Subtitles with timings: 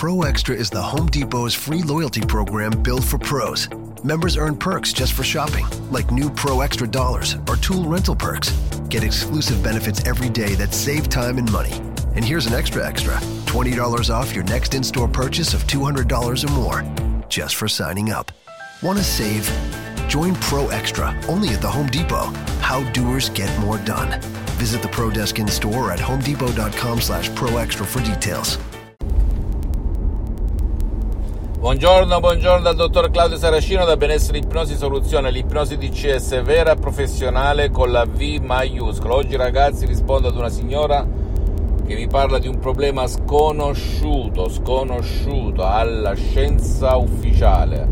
[0.00, 3.68] Pro Extra is the Home Depot's free loyalty program built for pros.
[4.02, 8.48] Members earn perks just for shopping, like new Pro Extra dollars or tool rental perks.
[8.88, 11.82] Get exclusive benefits every day that save time and money.
[12.14, 16.52] And here's an extra extra $20 off your next in store purchase of $200 or
[16.54, 18.32] more just for signing up.
[18.82, 19.46] Want to save?
[20.08, 22.32] Join Pro Extra only at the Home Depot.
[22.62, 24.18] How doers get more done.
[24.56, 28.56] Visit the Pro Desk in store at homedepot.com slash pro extra for details.
[31.60, 37.90] Buongiorno, buongiorno dal dottor Claudio Saracino da Benessere Ipnosi Soluzione, l'ipnosi DCS vera professionale con
[37.90, 39.16] la V maiuscola.
[39.16, 41.06] Oggi ragazzi rispondo ad una signora
[41.86, 47.86] che mi parla di un problema sconosciuto, sconosciuto alla scienza ufficiale.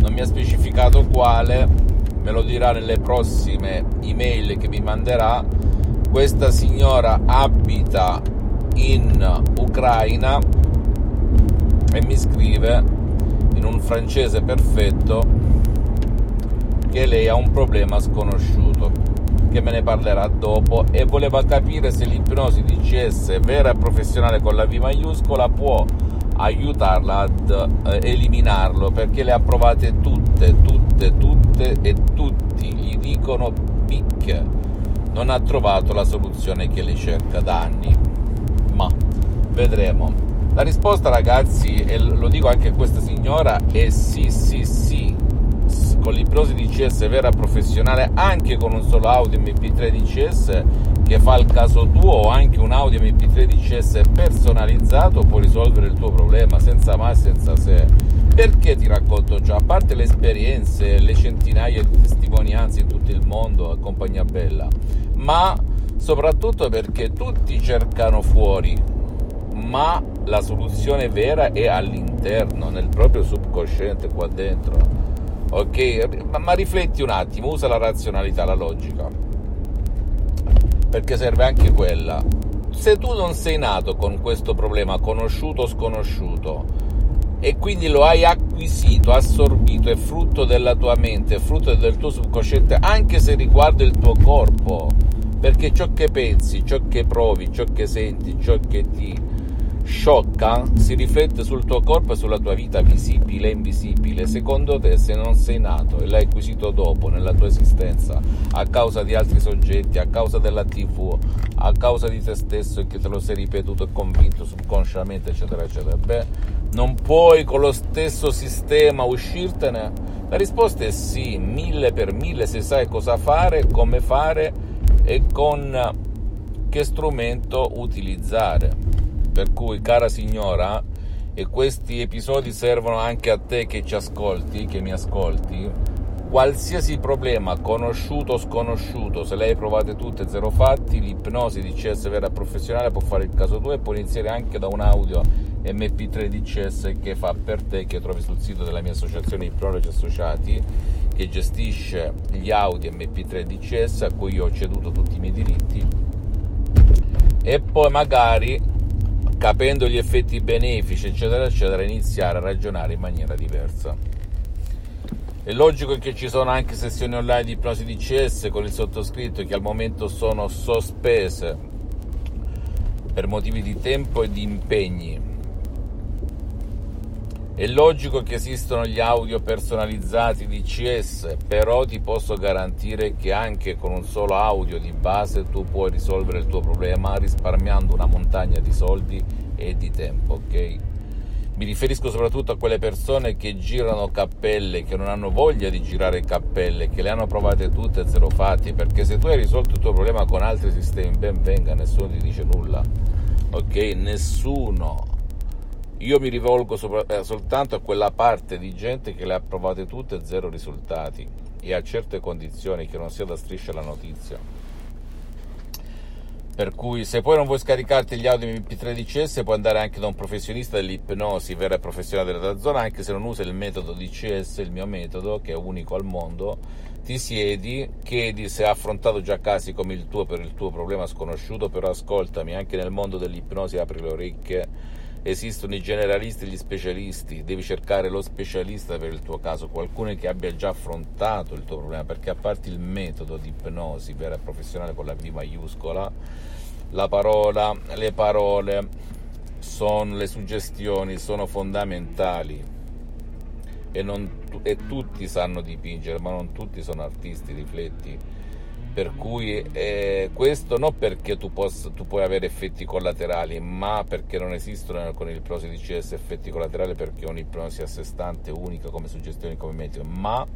[0.00, 1.68] Non mi ha specificato quale,
[2.20, 5.44] me lo dirà nelle prossime email che mi manderà.
[6.10, 8.20] Questa signora abita
[8.74, 10.40] in Ucraina
[11.92, 12.95] e mi scrive
[13.66, 15.22] un francese perfetto
[16.90, 18.90] che lei ha un problema sconosciuto
[19.50, 24.54] che me ne parlerà dopo e voleva capire se l'ipnosi DCS vera e professionale con
[24.54, 25.84] la V maiuscola può
[26.36, 32.74] aiutarla ad eh, eliminarlo perché le ha provate tutte, tutte, tutte e tutti.
[32.74, 33.52] Gli dicono
[33.86, 34.64] picche.
[35.12, 37.96] Non ha trovato la soluzione che lei cerca da anni.
[38.74, 38.88] Ma
[39.52, 40.12] vedremo
[40.56, 45.14] la risposta ragazzi, e lo dico anche a questa signora, è sì, sì, sì.
[46.00, 50.62] Con l'ipnosi DCS vera professionale, anche con un solo audio MP3 DCS
[51.06, 55.92] che fa il caso tuo o anche un audio MP3 DCS personalizzato può risolvere il
[55.92, 57.84] tuo problema senza mai, senza se.
[58.34, 59.56] Perché ti racconto ciò?
[59.56, 64.68] A parte le esperienze, le centinaia di testimonianze in tutto il mondo a compagnia bella,
[65.16, 65.54] ma
[65.98, 68.94] soprattutto perché tutti cercano fuori
[69.56, 74.76] ma la soluzione vera è all'interno, nel proprio subconsciente qua dentro.
[75.50, 76.24] Ok?
[76.30, 79.08] Ma, ma rifletti un attimo, usa la razionalità, la logica.
[80.90, 82.22] Perché serve anche quella.
[82.70, 86.64] Se tu non sei nato con questo problema, conosciuto o sconosciuto,
[87.40, 92.10] e quindi lo hai acquisito, assorbito, è frutto della tua mente, è frutto del tuo
[92.10, 94.88] subconsciente, anche se riguarda il tuo corpo,
[95.40, 99.34] perché ciò che pensi, ciò che provi, ciò che senti, ciò che ti
[99.86, 104.26] sciocca si riflette sul tuo corpo e sulla tua vita visibile e invisibile.
[104.26, 108.20] Secondo te, se non sei nato e l'hai acquisito dopo nella tua esistenza,
[108.52, 111.16] a causa di altri soggetti, a causa della TV,
[111.56, 115.62] a causa di te stesso e che te lo sei ripetuto e convinto subconsciamente, eccetera,
[115.62, 116.26] eccetera, beh,
[116.72, 120.14] non puoi con lo stesso sistema uscirtene?
[120.28, 124.52] La risposta è sì, mille per mille se sai cosa fare, come fare
[125.04, 125.94] e con
[126.68, 129.05] che strumento utilizzare.
[129.36, 130.82] Per cui, cara signora,
[131.34, 135.70] e questi episodi servono anche a te che ci ascolti, che mi ascolti,
[136.30, 142.90] qualsiasi problema, conosciuto o sconosciuto, se lei provate tutte zero fatti, l'ipnosi DCS vera professionale
[142.90, 145.20] può fare il caso tuo e può iniziare anche da un audio
[145.64, 150.64] MP3 DCS che fa per te, che trovi sul sito della mia associazione Ipnologi Associati,
[151.14, 155.86] che gestisce gli audio MP3 DCS a cui io ho ceduto tutti i miei diritti.
[157.42, 158.74] E poi magari
[159.46, 163.96] capendo gli effetti benefici, eccetera, eccetera, iniziare a ragionare in maniera diversa.
[165.44, 169.54] È logico che ci sono anche sessioni online di ipnosi DCS con il sottoscritto che
[169.54, 171.56] al momento sono sospese
[173.14, 175.25] per motivi di tempo e di impegni
[177.56, 183.76] è logico che esistono gli audio personalizzati di CS, però ti posso garantire che anche
[183.76, 188.60] con un solo audio di base tu puoi risolvere il tuo problema risparmiando una montagna
[188.60, 189.24] di soldi
[189.54, 190.76] e di tempo, ok?
[191.54, 196.20] Mi riferisco soprattutto a quelle persone che girano cappelle, che non hanno voglia di girare
[196.20, 199.94] cappelle, che le hanno provate tutte zero fatti, perché se tu hai risolto il tuo
[199.94, 202.82] problema con altri sistemi, ben venga, nessuno ti dice nulla,
[203.50, 203.74] ok?
[203.96, 205.14] Nessuno
[205.98, 209.86] io mi rivolgo sopra, eh, soltanto a quella parte di gente che le ha provate
[209.86, 211.26] tutte e zero risultati
[211.60, 214.38] e a certe condizioni che non sia da striscia la notizia.
[216.54, 220.06] Per cui se poi non vuoi scaricarti gli audio MP3 DCS puoi andare anche da
[220.06, 224.70] un professionista dell'ipnosi vera professionale della zona, anche se non usa il metodo DCS, il
[224.70, 226.56] mio metodo, che è unico al mondo,
[227.04, 231.06] ti siedi, chiedi se ha affrontato già casi come il tuo per il tuo problema
[231.06, 234.68] sconosciuto, però ascoltami, anche nel mondo dell'ipnosi apri le orecchie
[235.28, 240.14] esistono i generalisti e gli specialisti, devi cercare lo specialista per il tuo caso, qualcuno
[240.14, 244.36] che abbia già affrontato il tuo problema, perché a parte il metodo di ipnosi vera
[244.36, 246.12] e professionale con la V maiuscola,
[246.90, 248.88] la parola, le parole
[249.58, 252.74] sono, le suggestioni sono fondamentali.
[253.90, 254.30] E, non,
[254.62, 258.16] e tutti sanno dipingere, ma non tutti sono artisti, rifletti.
[258.96, 264.38] Per cui eh, questo non perché tu, possa, tu, puoi avere effetti collaterali, ma perché
[264.38, 268.88] non esistono con l'ipnosi di CS effetti collaterali perché è un'ipnosi a sé stante, unica
[268.88, 270.46] come suggestione, come metodo, ma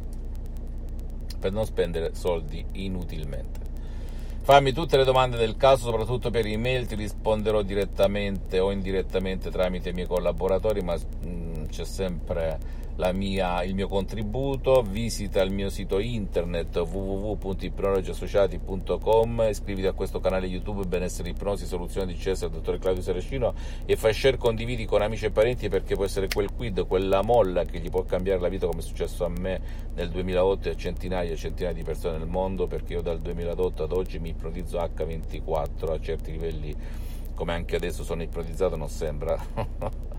[1.39, 3.59] per non spendere soldi inutilmente.
[4.41, 9.89] Fammi tutte le domande del caso, soprattutto per email, ti risponderò direttamente o indirettamente tramite
[9.89, 12.57] i miei collaboratori, ma mh, mm, c'è sempre
[13.13, 20.85] mia, il mio contributo, visita il mio sito internet www.ipnologiassociati.com, iscriviti a questo canale YouTube
[20.85, 23.53] Benessere Ipnosi, Soluzione di CS del dottor Claudio Saracino
[23.85, 27.63] e fai share, condividi con amici e parenti perché può essere quel quid, quella molla
[27.63, 30.75] che gli può cambiare la vita come è successo a me nel 2008 e a
[30.75, 34.77] centinaia e centinaia di persone nel mondo perché io dal 2008 ad oggi mi ipnotizzo
[34.77, 36.73] H24 a certi livelli
[37.33, 39.35] come anche adesso sono ipnotizzato non sembra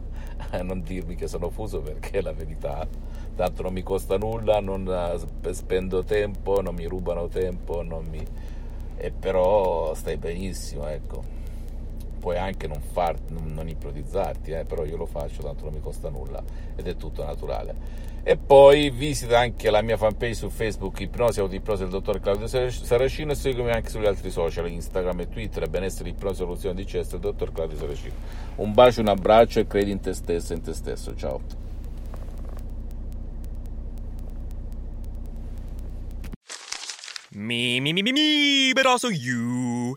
[0.62, 2.86] non dirmi che sono fuso perché è la verità.
[3.34, 8.22] Tanto non mi costa nulla, non eh, spendo tempo, non mi rubano tempo, non mi...
[8.96, 11.41] e però stai benissimo, ecco.
[12.22, 15.80] Puoi anche non, far, non, non ipnotizzarti, eh, però io lo faccio, tanto non mi
[15.80, 16.40] costa nulla
[16.76, 17.74] ed è tutto naturale.
[18.22, 23.32] E poi visita anche la mia fanpage su Facebook Ipnosi Autoipnosi del dottor Claudio Saracino
[23.32, 27.32] e seguimi anche sugli altri social, Instagram e Twitter, benessere ipnosi soluzione di cesto del
[27.32, 28.14] dottor Claudio Saracino.
[28.54, 31.16] Un bacio, un abbraccio e credi in te stesso in te stesso.
[31.16, 31.40] Ciao.
[37.32, 39.96] Me, me, me, me, me, but also you.